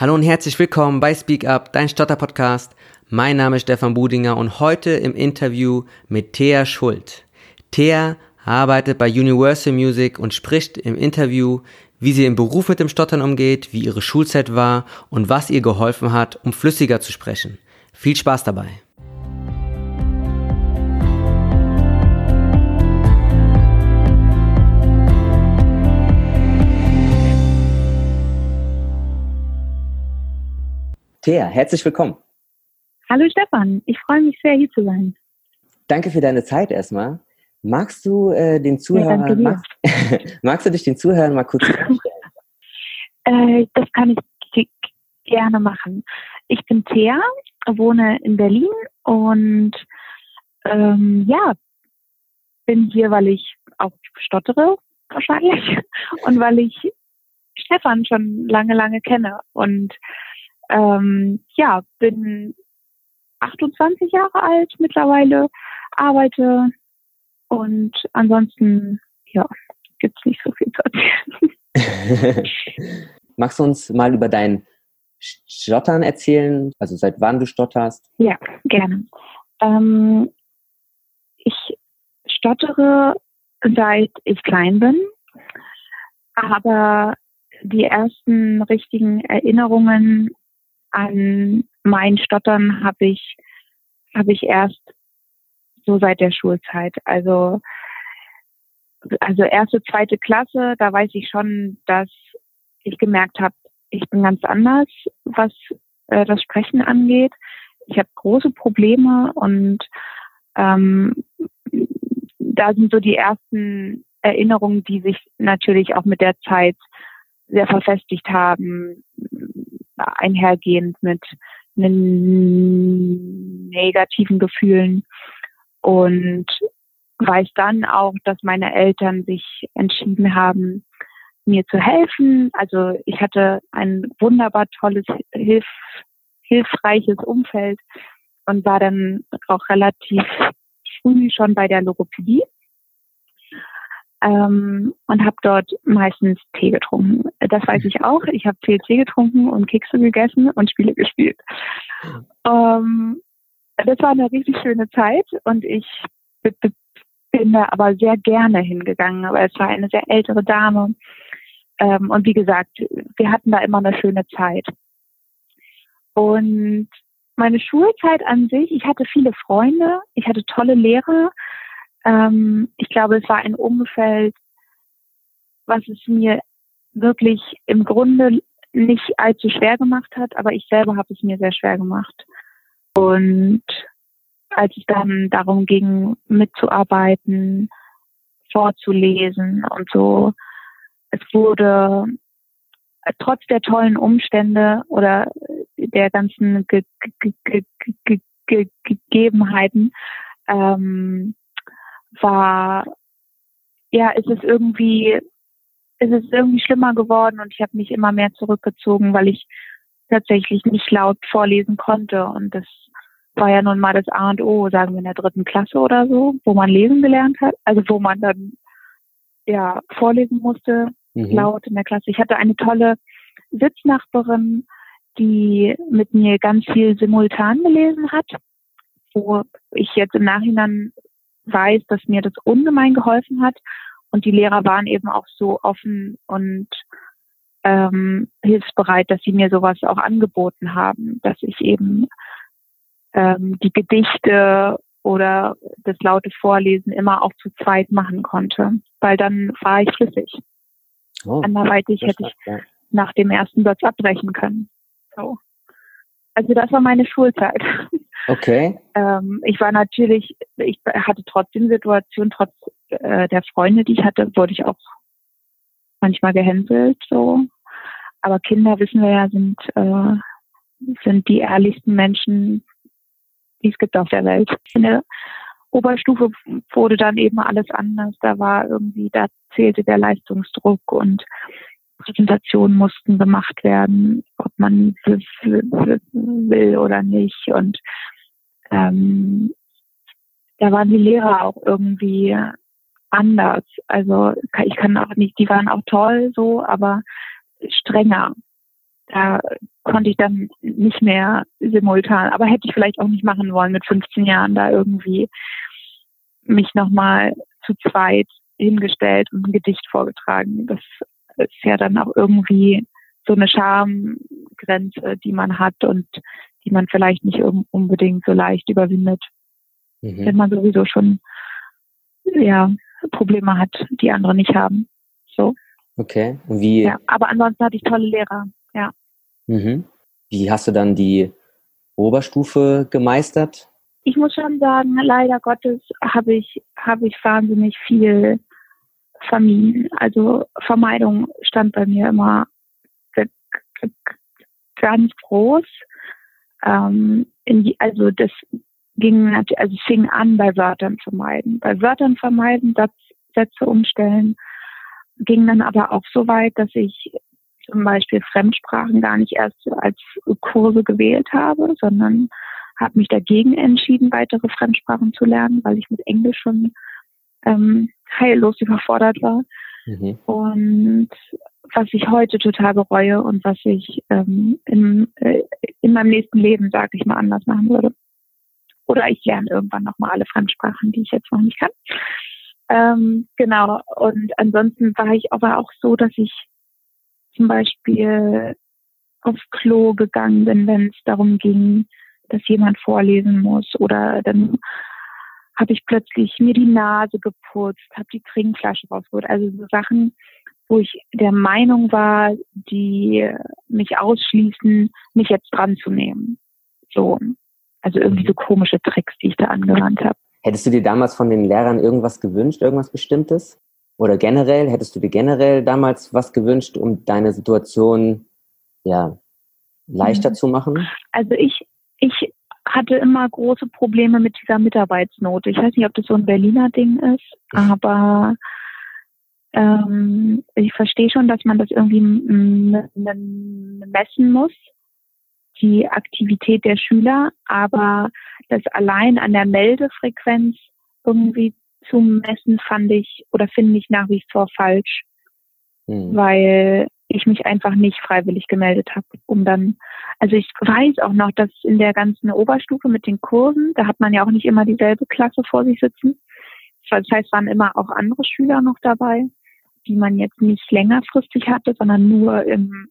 [0.00, 2.72] Hallo und herzlich willkommen bei Speak Up, dein Stotter-Podcast.
[3.10, 7.26] Mein Name ist Stefan Budinger und heute im Interview mit Thea Schuld.
[7.70, 11.60] Thea arbeitet bei Universal Music und spricht im Interview,
[11.98, 15.60] wie sie im Beruf mit dem Stottern umgeht, wie ihre Schulzeit war und was ihr
[15.60, 17.58] geholfen hat, um flüssiger zu sprechen.
[17.92, 18.70] Viel Spaß dabei.
[31.22, 32.16] Thea, herzlich willkommen.
[33.10, 35.14] Hallo Stefan, ich freue mich sehr, hier zu sein.
[35.86, 37.20] Danke für deine Zeit erstmal.
[37.60, 39.70] Magst du äh, den Zuhörern, ja, magst,
[40.42, 41.98] magst, du dich den Zuhörern mal kurz vorstellen?
[43.24, 44.16] Äh, das kann
[44.54, 44.68] ich
[45.24, 46.04] gerne machen.
[46.48, 47.20] Ich bin Thea,
[47.66, 48.70] wohne in Berlin
[49.02, 49.72] und
[50.64, 51.52] ähm, ja,
[52.64, 54.78] bin hier, weil ich auch stottere
[55.10, 55.78] wahrscheinlich
[56.24, 56.92] und weil ich
[57.58, 59.94] Stefan schon lange, lange kenne und
[60.70, 62.54] ähm, ja, bin
[63.40, 65.48] 28 Jahre alt mittlerweile,
[65.92, 66.70] arbeite
[67.48, 69.00] und ansonsten,
[69.32, 69.46] ja,
[69.98, 70.82] gibt es nicht so viel zu
[71.74, 72.44] erzählen.
[73.36, 74.66] Magst du uns mal über dein
[75.18, 76.72] Stottern erzählen?
[76.78, 78.10] Also seit wann du stotterst?
[78.18, 79.04] Ja, gerne.
[79.60, 80.30] Ähm,
[81.38, 81.54] ich
[82.26, 83.14] stottere
[83.62, 85.00] seit ich klein bin,
[86.34, 87.14] aber
[87.62, 90.30] die ersten richtigen Erinnerungen
[90.90, 93.36] an mein Stottern habe ich,
[94.14, 94.80] habe ich erst
[95.84, 96.94] so seit der Schulzeit.
[97.04, 97.60] Also,
[99.20, 102.08] also erste, zweite Klasse, da weiß ich schon, dass
[102.82, 103.54] ich gemerkt habe,
[103.90, 104.88] ich bin ganz anders,
[105.24, 105.52] was
[106.08, 107.32] äh, das Sprechen angeht.
[107.86, 109.84] Ich habe große Probleme und
[110.56, 111.24] ähm,
[112.38, 116.76] da sind so die ersten Erinnerungen, die sich natürlich auch mit der Zeit
[117.48, 119.02] sehr verfestigt haben,
[120.00, 121.22] einhergehend mit
[123.70, 125.04] negativen Gefühlen
[125.80, 126.46] und
[127.18, 129.44] weiß dann auch, dass meine Eltern sich
[129.74, 130.84] entschieden haben,
[131.46, 132.50] mir zu helfen.
[132.52, 135.66] Also ich hatte ein wunderbar tolles, hilf,
[136.42, 137.78] hilfreiches Umfeld
[138.46, 140.22] und war dann auch relativ
[141.02, 142.42] früh schon bei der Logopädie
[144.22, 147.28] ähm, und habe dort meistens Tee getrunken.
[147.40, 148.22] Das weiß ich auch.
[148.24, 151.38] Ich habe viel Tee getrunken und Kekse gegessen und Spiele gespielt.
[152.46, 153.20] Ähm,
[153.76, 155.86] das war eine richtig schöne Zeit und ich
[157.32, 160.94] bin da aber sehr gerne hingegangen, weil es war eine sehr ältere Dame.
[161.78, 162.78] Ähm, und wie gesagt,
[163.16, 164.66] wir hatten da immer eine schöne Zeit.
[166.14, 166.88] Und
[167.36, 171.30] meine Schulzeit an sich, ich hatte viele Freunde, ich hatte tolle Lehrer,
[172.04, 174.34] ähm, ich glaube, es war ein Umfeld,
[175.66, 176.40] was es mir
[176.92, 178.40] wirklich im Grunde
[178.72, 182.26] nicht allzu schwer gemacht hat, aber ich selber habe es mir sehr schwer gemacht.
[182.96, 183.62] Und
[184.50, 187.68] als es dann darum ging, mitzuarbeiten,
[188.52, 190.32] vorzulesen und so,
[191.10, 192.06] es wurde
[193.18, 195.30] trotz der tollen Umstände oder
[195.76, 196.82] der ganzen Ge
[197.20, 197.64] Ge
[198.46, 199.92] Ge Gegebenheiten
[200.48, 201.36] ähm,
[202.20, 202.84] war,
[203.90, 205.20] ja, ist es irgendwie,
[205.98, 209.46] ist es irgendwie schlimmer geworden und ich habe mich immer mehr zurückgezogen, weil ich
[210.08, 212.64] tatsächlich nicht laut vorlesen konnte und das
[213.34, 216.06] war ja nun mal das A und O, sagen wir in der dritten Klasse oder
[216.08, 218.52] so, wo man lesen gelernt hat, also wo man dann
[219.46, 221.30] ja vorlesen musste, mhm.
[221.30, 222.10] laut in der Klasse.
[222.10, 222.94] Ich hatte eine tolle
[223.50, 224.66] Sitznachbarin,
[225.18, 228.26] die mit mir ganz viel simultan gelesen hat,
[229.14, 229.42] wo
[229.72, 230.92] ich jetzt im Nachhinein
[231.52, 233.56] weiß, dass mir das ungemein geholfen hat.
[234.10, 236.68] Und die Lehrer waren eben auch so offen und
[237.62, 242.06] ähm, hilfsbereit, dass sie mir sowas auch angeboten haben, dass ich eben
[243.12, 249.52] ähm, die Gedichte oder das laute Vorlesen immer auch zu zweit machen konnte, weil dann
[249.60, 250.32] war ich flüssig.
[251.24, 252.58] Oh, Anderweitig hätte ich ja.
[252.90, 254.68] nach dem ersten Satz abbrechen können.
[255.16, 255.38] So.
[256.34, 257.62] Also das war meine Schulzeit.
[258.28, 258.78] Okay.
[258.94, 262.52] ähm, ich war natürlich, ich hatte trotzdem Situationen, trotz
[262.88, 264.78] äh, der Freunde, die ich hatte, wurde ich auch
[266.00, 267.40] manchmal gehänselt, so.
[268.22, 272.64] Aber Kinder, wissen wir ja, sind, äh, sind die ehrlichsten Menschen,
[273.62, 274.50] die es gibt auf der Welt.
[274.74, 275.02] In der
[275.70, 276.30] Oberstufe
[276.72, 278.14] wurde dann eben alles anders.
[278.20, 281.24] Da war irgendwie, da zählte der Leistungsdruck und
[282.04, 287.48] Präsentationen mussten gemacht werden, ob man will oder nicht.
[287.48, 287.78] Und
[288.70, 289.52] ähm,
[290.58, 292.36] da waren die Lehrer auch irgendwie
[293.10, 293.64] anders.
[293.88, 297.02] Also ich kann auch nicht, die waren auch toll so, aber
[297.68, 298.34] strenger.
[299.08, 299.40] Da
[299.82, 302.32] konnte ich dann nicht mehr simultan.
[302.32, 305.28] Aber hätte ich vielleicht auch nicht machen wollen mit 15 Jahren da irgendwie
[306.42, 310.66] mich nochmal zu zweit hingestellt und ein Gedicht vorgetragen.
[310.66, 310.80] Das
[311.44, 312.86] ist ja dann auch irgendwie
[313.26, 316.06] so eine Schamgrenze, die man hat und
[316.64, 317.40] die man vielleicht nicht
[317.70, 319.22] unbedingt so leicht überwindet,
[320.02, 320.24] mhm.
[320.26, 321.20] wenn man sowieso schon
[322.24, 322.70] ja
[323.12, 324.88] Probleme hat, die andere nicht haben.
[325.26, 325.54] So.
[325.96, 326.38] Okay.
[326.48, 326.82] Und wie?
[326.82, 328.44] Ja, aber ansonsten hatte ich tolle Lehrer.
[328.74, 328.90] Ja.
[329.46, 329.84] Mhm.
[330.28, 331.32] Wie hast du dann die
[331.96, 333.68] Oberstufe gemeistert?
[334.04, 338.40] Ich muss schon sagen, leider Gottes habe ich habe ich wahnsinnig viel
[339.28, 339.88] vermieden.
[339.92, 342.46] Also Vermeidung stand bei mir immer
[344.80, 345.64] ganz groß.
[346.64, 348.30] Ähm, die, also das
[348.96, 351.58] ging also es fing an bei Wörtern vermeiden.
[351.60, 352.94] Bei Wörtern vermeiden, Satz,
[353.34, 354.36] Sätze umstellen,
[355.18, 357.12] ging dann aber auch so weit, dass ich
[357.70, 359.96] zum Beispiel Fremdsprachen gar nicht erst als
[360.40, 362.28] Kurse gewählt habe, sondern
[362.78, 366.72] habe mich dagegen entschieden, weitere Fremdsprachen zu lernen, weil ich mit Englisch schon
[367.44, 369.42] ähm, heillos überfordert war.
[369.86, 370.18] Mhm.
[370.26, 371.10] Und
[371.74, 375.42] was ich heute total bereue und was ich ähm, in, äh,
[375.80, 377.94] in meinem nächsten Leben, sage ich mal, anders machen würde.
[378.86, 381.70] Oder ich lerne irgendwann nochmal alle Fremdsprachen, die ich jetzt noch nicht kann.
[382.68, 383.80] Ähm, genau.
[383.96, 386.32] Und ansonsten war ich aber auch so, dass ich
[387.34, 388.56] zum Beispiel
[389.22, 391.86] aufs Klo gegangen bin, wenn es darum ging,
[392.28, 393.68] dass jemand vorlesen muss.
[393.78, 394.58] Oder dann
[395.60, 399.28] habe ich plötzlich mir die Nase geputzt, habe die Trinkflasche rausgeholt.
[399.28, 400.14] Also so Sachen,
[400.68, 402.34] wo ich der Meinung war,
[402.70, 403.30] die
[403.68, 406.38] mich ausschließen, mich jetzt dran zu nehmen.
[406.92, 407.18] So.
[407.82, 410.16] Also irgendwie so komische Tricks, die ich da angewandt habe.
[410.42, 413.60] Hättest du dir damals von den Lehrern irgendwas gewünscht, irgendwas Bestimmtes?
[413.98, 418.26] Oder generell, hättest du dir generell damals was gewünscht, um deine Situation
[418.84, 419.18] ja
[419.86, 420.34] leichter mhm.
[420.34, 420.88] zu machen?
[421.12, 421.68] Also ich, ich
[422.70, 425.50] hatte immer große Probleme mit dieser Mitarbeitsnote.
[425.50, 428.34] Ich weiß nicht, ob das so ein Berliner Ding ist, aber
[429.52, 432.00] ähm, ich verstehe schon, dass man das irgendwie
[433.84, 434.52] messen muss
[435.60, 438.10] die Aktivität der Schüler, aber
[438.48, 440.56] das allein an der Meldefrequenz
[441.04, 441.54] irgendwie
[441.88, 445.02] zu messen, fand ich oder finde ich nach wie vor falsch,
[445.86, 446.14] mhm.
[446.14, 449.76] weil ich mich einfach nicht freiwillig gemeldet habe, um dann,
[450.18, 453.98] also ich weiß auch noch, dass in der ganzen Oberstufe mit den Kursen, da hat
[453.98, 456.20] man ja auch nicht immer dieselbe Klasse vor sich sitzen.
[456.88, 459.24] Das heißt, waren immer auch andere Schüler noch dabei,
[459.86, 462.88] die man jetzt nicht längerfristig hatte, sondern nur im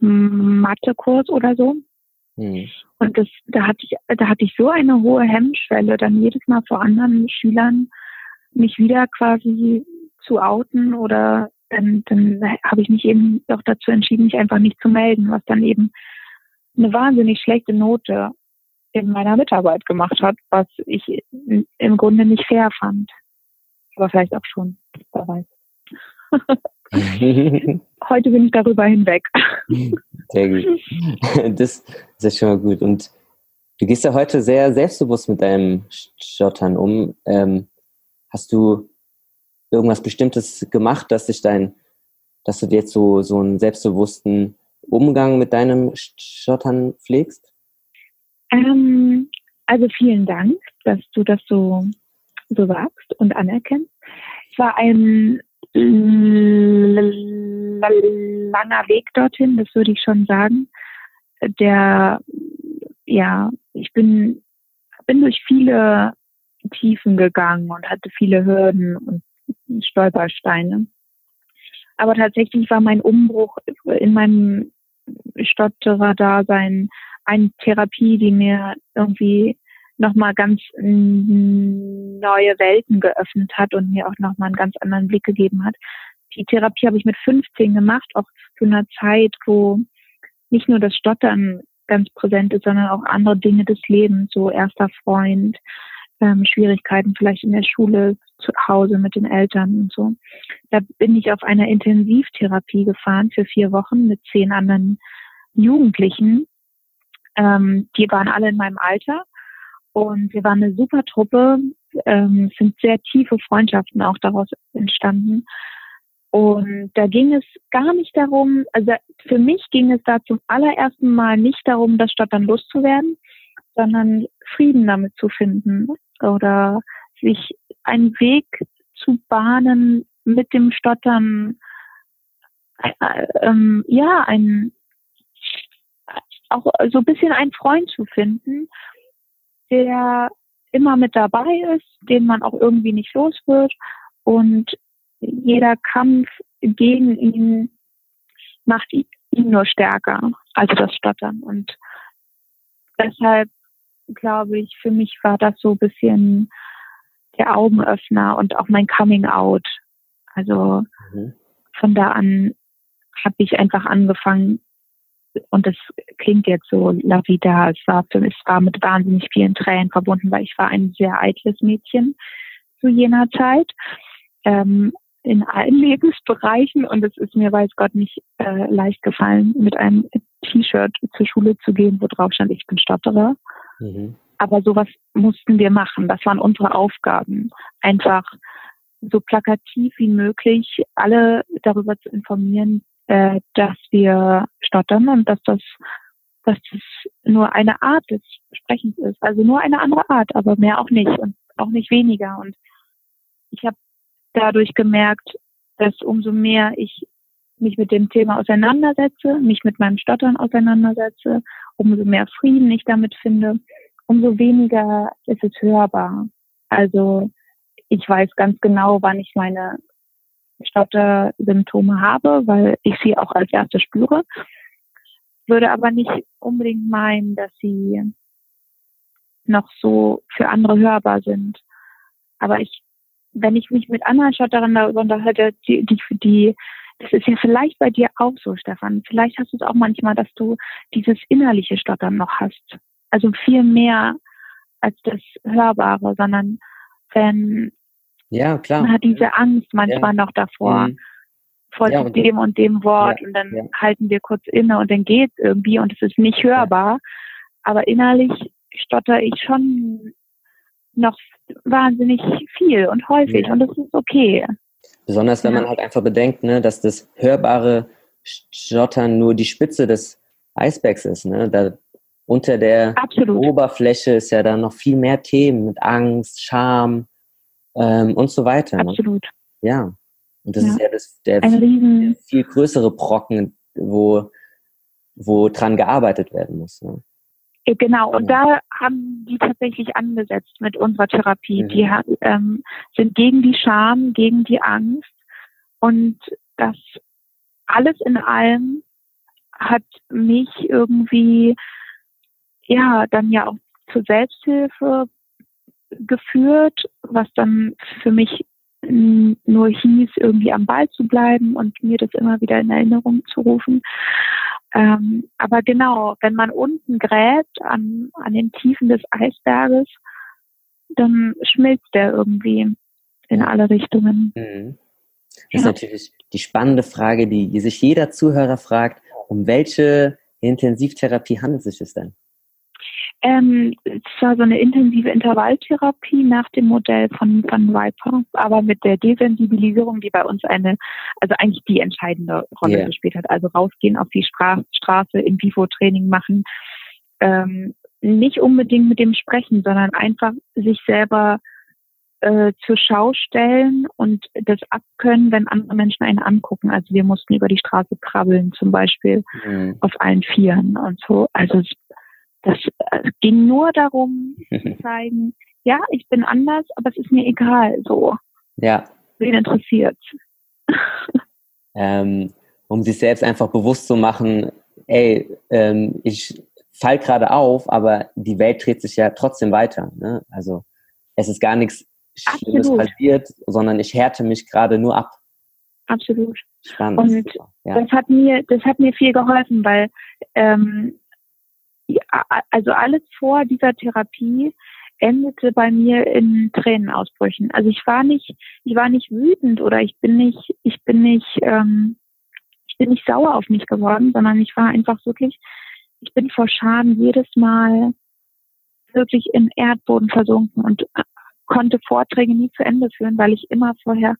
[0.00, 1.76] Mathekurs oder so.
[2.36, 2.68] Mhm.
[2.98, 6.62] Und das, da hatte ich, da hatte ich so eine hohe Hemmschwelle, dann jedes Mal
[6.68, 7.88] vor anderen Schülern
[8.52, 9.84] mich wieder quasi
[10.22, 14.80] zu outen oder dann, dann habe ich mich eben auch dazu entschieden, mich einfach nicht
[14.80, 15.90] zu melden, was dann eben
[16.76, 18.30] eine wahnsinnig schlechte Note
[18.92, 23.10] in meiner Mitarbeit gemacht hat, was ich im Grunde nicht fair fand.
[23.96, 24.78] Aber vielleicht auch schon,
[25.12, 25.46] wer weiß.
[28.08, 29.22] Heute bin ich darüber hinweg.
[30.28, 30.80] Sehr gut.
[31.58, 32.82] Das, das ist schon mal gut.
[32.82, 33.10] Und
[33.80, 37.16] du gehst ja heute sehr selbstbewusst mit deinem Stottern um.
[37.26, 37.68] Ähm,
[38.30, 38.88] hast du
[39.70, 41.74] irgendwas Bestimmtes gemacht, dass dich dein,
[42.44, 47.52] dass du jetzt so, so einen selbstbewussten Umgang mit deinem Stottern pflegst?
[48.52, 49.30] Ähm,
[49.66, 51.84] also vielen Dank, dass du das so,
[52.48, 53.90] so sagst und anerkennst.
[54.52, 55.40] Es war ein
[58.52, 60.68] langer Weg dorthin, das würde ich schon sagen.
[61.60, 62.20] Der,
[63.04, 64.42] ja, ich bin,
[65.06, 66.12] bin durch viele
[66.72, 69.22] Tiefen gegangen und hatte viele Hürden und
[69.80, 70.86] Stolpersteine.
[71.96, 74.72] Aber tatsächlich war mein Umbruch in meinem
[75.38, 76.88] Stotterer-Dasein
[77.24, 79.58] eine Therapie, die mir irgendwie
[79.98, 85.64] nochmal ganz neue Welten geöffnet hat und mir auch nochmal einen ganz anderen Blick gegeben
[85.64, 85.74] hat.
[86.36, 89.80] Die Therapie habe ich mit 15 gemacht, auch zu einer Zeit, wo
[90.50, 94.88] nicht nur das Stottern ganz präsent ist, sondern auch andere Dinge des Lebens, so erster
[95.02, 95.56] Freund,
[96.20, 100.12] ähm, Schwierigkeiten vielleicht in der Schule, zu Hause mit den Eltern und so.
[100.70, 104.98] Da bin ich auf einer Intensivtherapie gefahren für vier Wochen mit zehn anderen
[105.54, 106.46] Jugendlichen.
[107.36, 109.24] Ähm, die waren alle in meinem Alter
[109.92, 111.58] und wir waren eine super Truppe,
[112.04, 115.44] ähm, sind sehr tiefe Freundschaften auch daraus entstanden.
[116.30, 118.92] Und da ging es gar nicht darum, also
[119.26, 123.16] für mich ging es da zum allerersten Mal nicht darum, das Stottern loszuwerden,
[123.76, 125.88] sondern Frieden damit zu finden
[126.20, 126.80] oder
[127.20, 128.46] sich einen Weg
[128.94, 131.58] zu bahnen mit dem Stottern,
[132.78, 134.72] äh, äh, ähm, ja, ein,
[136.48, 138.68] auch so ein bisschen einen Freund zu finden,
[139.70, 140.30] der
[140.72, 143.72] immer mit dabei ist, den man auch irgendwie nicht los wird
[144.24, 144.72] und
[145.20, 146.28] jeder Kampf
[146.60, 147.70] gegen ihn
[148.64, 151.40] macht ihn nur stärker, also das Stottern.
[151.42, 151.76] Und
[152.98, 153.48] deshalb
[154.14, 156.50] glaube ich, für mich war das so ein bisschen
[157.38, 159.66] der Augenöffner und auch mein Coming Out.
[160.34, 161.34] Also mhm.
[161.78, 162.54] von da an
[163.24, 164.60] habe ich einfach angefangen,
[165.50, 165.76] und das
[166.18, 169.90] klingt jetzt so la vida, es war für mich, es war mit wahnsinnig vielen Tränen
[169.90, 172.16] verbunden, weil ich war ein sehr eitles Mädchen
[172.80, 173.70] zu jener Zeit.
[174.44, 174.92] Ähm,
[175.26, 180.08] in allen Lebensbereichen und es ist mir, weiß Gott, nicht äh, leicht gefallen, mit einem
[180.42, 183.36] T-Shirt zur Schule zu gehen, wo drauf stand, ich bin Stotterer.
[183.78, 184.16] Mhm.
[184.38, 186.08] Aber sowas mussten wir machen.
[186.08, 187.50] Das waren unsere Aufgaben.
[187.80, 188.24] Einfach
[189.00, 195.60] so plakativ wie möglich alle darüber zu informieren, äh, dass wir stottern und dass das,
[196.44, 196.80] dass das
[197.24, 199.22] nur eine Art des Sprechens ist.
[199.22, 202.38] Also nur eine andere Art, aber mehr auch nicht und auch nicht weniger.
[202.38, 202.56] Und
[203.50, 203.76] ich habe
[204.32, 205.36] dadurch gemerkt,
[205.78, 207.06] dass umso mehr ich
[207.58, 211.42] mich mit dem Thema auseinandersetze, mich mit meinem Stottern auseinandersetze,
[211.76, 213.58] umso mehr Frieden ich damit finde,
[214.06, 216.28] umso weniger ist es hörbar.
[216.68, 217.30] Also
[217.88, 219.78] ich weiß ganz genau, wann ich meine
[220.62, 224.24] Stottersymptome habe, weil ich sie auch als erste spüre,
[225.46, 228.02] würde aber nicht unbedingt meinen, dass sie
[229.44, 231.60] noch so für andere hörbar sind.
[232.38, 232.82] Aber ich,
[233.32, 236.56] wenn ich mich mit anderen Stotterern darüber unterhalte, die, die, die,
[236.98, 239.02] das ist ja vielleicht bei dir auch so, Stefan.
[239.06, 240.56] Vielleicht hast du es auch manchmal, dass du
[240.94, 242.78] dieses innerliche Stottern noch hast.
[243.10, 244.16] Also viel mehr
[244.80, 246.58] als das Hörbare, sondern
[247.12, 247.72] wenn
[248.30, 248.82] ja, klar.
[248.82, 250.24] Man hat diese Angst manchmal ja.
[250.24, 250.88] noch davor.
[250.88, 250.98] Mhm.
[251.72, 255.04] Vor ja, dem und dem Wort ja, und dann halten wir kurz inne und dann
[255.04, 256.98] geht irgendwie und es ist nicht hörbar.
[257.62, 258.32] Aber innerlich
[258.74, 260.12] stotter ich schon
[260.94, 261.18] noch
[261.64, 262.22] wahnsinnig
[262.56, 264.46] viel und häufig und das ist okay.
[265.06, 267.88] Besonders wenn man halt einfach bedenkt, ne, dass das hörbare
[268.22, 270.18] Stottern nur die Spitze des
[270.54, 271.24] Eisbergs ist.
[271.26, 271.48] Ne?
[271.48, 271.78] Da
[272.26, 273.44] unter der Absolut.
[273.44, 277.06] Oberfläche ist ja dann noch viel mehr Themen mit Angst, Scham,
[277.76, 278.78] ähm, und so weiter.
[278.78, 278.90] Ne?
[278.90, 279.28] Absolut.
[279.62, 279.94] Ja.
[280.44, 280.70] Und das ja.
[280.70, 281.50] ist ja das, der, der,
[282.24, 284.30] viel größere Brocken, wo,
[285.14, 286.82] wo dran gearbeitet werden muss.
[286.82, 287.00] Ne?
[287.66, 291.64] Genau, und da haben die tatsächlich angesetzt mit unserer Therapie.
[291.64, 291.68] Mhm.
[291.68, 292.62] Die ähm,
[292.96, 295.10] sind gegen die Scham, gegen die Angst
[295.80, 296.18] und
[296.56, 296.76] das
[297.66, 298.82] alles in allem
[299.52, 301.56] hat mich irgendwie
[302.66, 303.56] ja dann ja auch
[303.92, 305.06] zur Selbsthilfe
[305.90, 308.44] geführt, was dann für mich
[308.82, 313.40] nur hieß, irgendwie am Ball zu bleiben und mir das immer wieder in Erinnerung zu
[313.40, 313.82] rufen.
[314.74, 319.88] Ähm, aber genau, wenn man unten gräbt an, an den Tiefen des Eisberges,
[320.90, 322.74] dann schmilzt der irgendwie
[323.28, 324.32] in alle Richtungen.
[324.34, 324.78] Mhm.
[325.28, 325.58] Das ja.
[325.60, 331.78] ist natürlich die spannende Frage, die sich jeder Zuhörer fragt, um welche Intensivtherapie handelt es
[331.78, 332.14] sich denn?
[333.22, 338.84] Ähm, es war so eine intensive Intervalltherapie nach dem Modell von, von Viper, aber mit
[338.84, 340.76] der Desensibilisierung, die bei uns eine,
[341.20, 342.86] also eigentlich die entscheidende Rolle yeah.
[342.86, 343.28] gespielt hat.
[343.30, 346.44] Also rausgehen auf die Stra Straße, in Vivo-Training machen,
[347.20, 351.38] ähm, nicht unbedingt mit dem Sprechen, sondern einfach sich selber
[352.20, 356.70] äh, zur Schau stellen und das abkönnen, wenn andere Menschen einen angucken.
[356.70, 359.76] Also wir mussten über die Straße krabbeln, zum Beispiel mhm.
[359.80, 361.28] auf allen Vieren und so.
[361.32, 361.62] Also
[362.46, 362.58] das
[362.92, 365.34] äh, ging nur darum, zu zeigen,
[365.64, 368.14] ja, ich bin anders, aber es ist mir egal, so.
[368.56, 368.84] Ja.
[369.18, 369.96] Wen interessiert
[371.74, 372.32] ähm,
[372.68, 374.50] Um sich selbst einfach bewusst zu machen,
[374.86, 376.40] ey, ähm, ich
[376.72, 379.90] fall gerade auf, aber die Welt dreht sich ja trotzdem weiter.
[379.96, 380.22] Ne?
[380.30, 380.64] Also
[381.16, 382.86] es ist gar nichts Schlimmes Absolut.
[382.86, 385.10] passiert, sondern ich härte mich gerade nur ab.
[385.86, 386.38] Absolut.
[386.62, 386.98] Spannend.
[386.98, 387.32] Und
[387.64, 387.80] ja.
[387.80, 389.88] das hat mir, das hat mir viel geholfen, weil
[390.34, 390.98] ähm,
[392.50, 394.54] also alles vor dieser Therapie
[394.98, 397.50] endete bei mir in Tränenausbrüchen.
[397.52, 401.26] Also ich war nicht, ich war nicht wütend oder ich bin nicht, ich bin nicht,
[401.42, 401.96] ähm,
[402.66, 405.38] ich bin nicht sauer auf mich geworden, sondern ich war einfach wirklich,
[406.00, 407.92] ich bin vor Schaden jedes Mal
[408.92, 411.02] wirklich in Erdboden versunken und äh,
[411.46, 414.16] konnte Vorträge nie zu Ende führen, weil ich immer vorher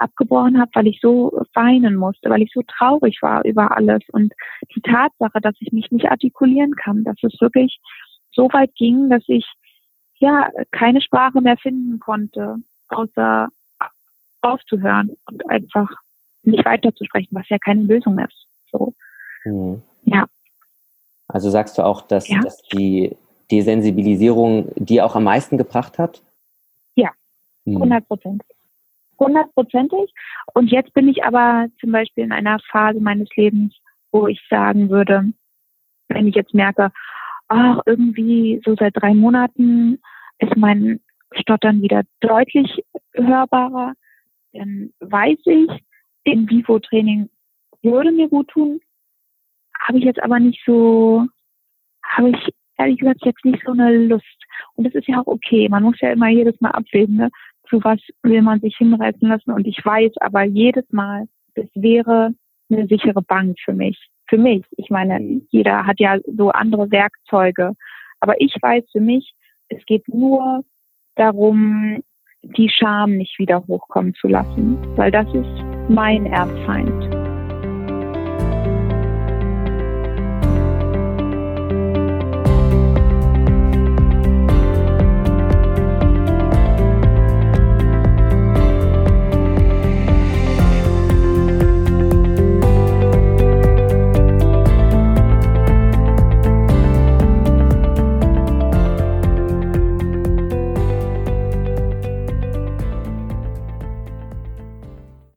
[0.00, 4.02] abgebrochen habe, weil ich so weinen musste, weil ich so traurig war über alles.
[4.12, 4.32] Und
[4.74, 7.78] die Tatsache, dass ich mich nicht artikulieren kann, dass es wirklich
[8.32, 9.46] so weit ging, dass ich
[10.18, 12.56] ja keine Sprache mehr finden konnte,
[12.88, 13.48] außer
[14.42, 15.90] aufzuhören und einfach
[16.42, 18.46] nicht weiterzusprechen, was ja keine Lösung ist.
[18.72, 18.94] So.
[19.44, 19.82] Mhm.
[20.04, 20.26] Ja.
[21.28, 22.40] Also sagst du auch, dass, ja.
[22.40, 23.16] dass die
[23.50, 26.22] Desensibilisierung dir auch am meisten gebracht hat?
[26.94, 27.10] Ja,
[27.64, 27.78] hm.
[27.78, 28.56] hundertprozentig.
[29.20, 30.12] Hundertprozentig.
[30.54, 33.76] Und jetzt bin ich aber zum Beispiel in einer Phase meines Lebens,
[34.10, 35.32] wo ich sagen würde,
[36.08, 36.90] wenn ich jetzt merke,
[37.48, 40.00] ach, irgendwie so seit drei Monaten
[40.38, 41.00] ist mein
[41.32, 43.92] Stottern wieder deutlich hörbarer,
[44.52, 45.70] dann weiß ich,
[46.24, 47.28] in Vivo-Training
[47.82, 48.80] würde mir gut tun.
[49.80, 51.26] Habe ich jetzt aber nicht so,
[52.02, 54.24] habe ich ehrlich gesagt jetzt nicht so eine Lust.
[54.74, 55.68] Und das ist ja auch okay.
[55.68, 57.30] Man muss ja immer jedes Mal abwägen, ne?
[57.70, 59.52] Zu was will man sich hinreißen lassen.
[59.52, 62.34] Und ich weiß aber jedes Mal, das wäre
[62.70, 63.98] eine sichere Bank für mich.
[64.28, 64.64] Für mich.
[64.76, 67.72] Ich meine, jeder hat ja so andere Werkzeuge.
[68.20, 69.32] Aber ich weiß für mich,
[69.68, 70.62] es geht nur
[71.16, 72.02] darum,
[72.42, 76.99] die Scham nicht wieder hochkommen zu lassen, weil das ist mein Erbfeind.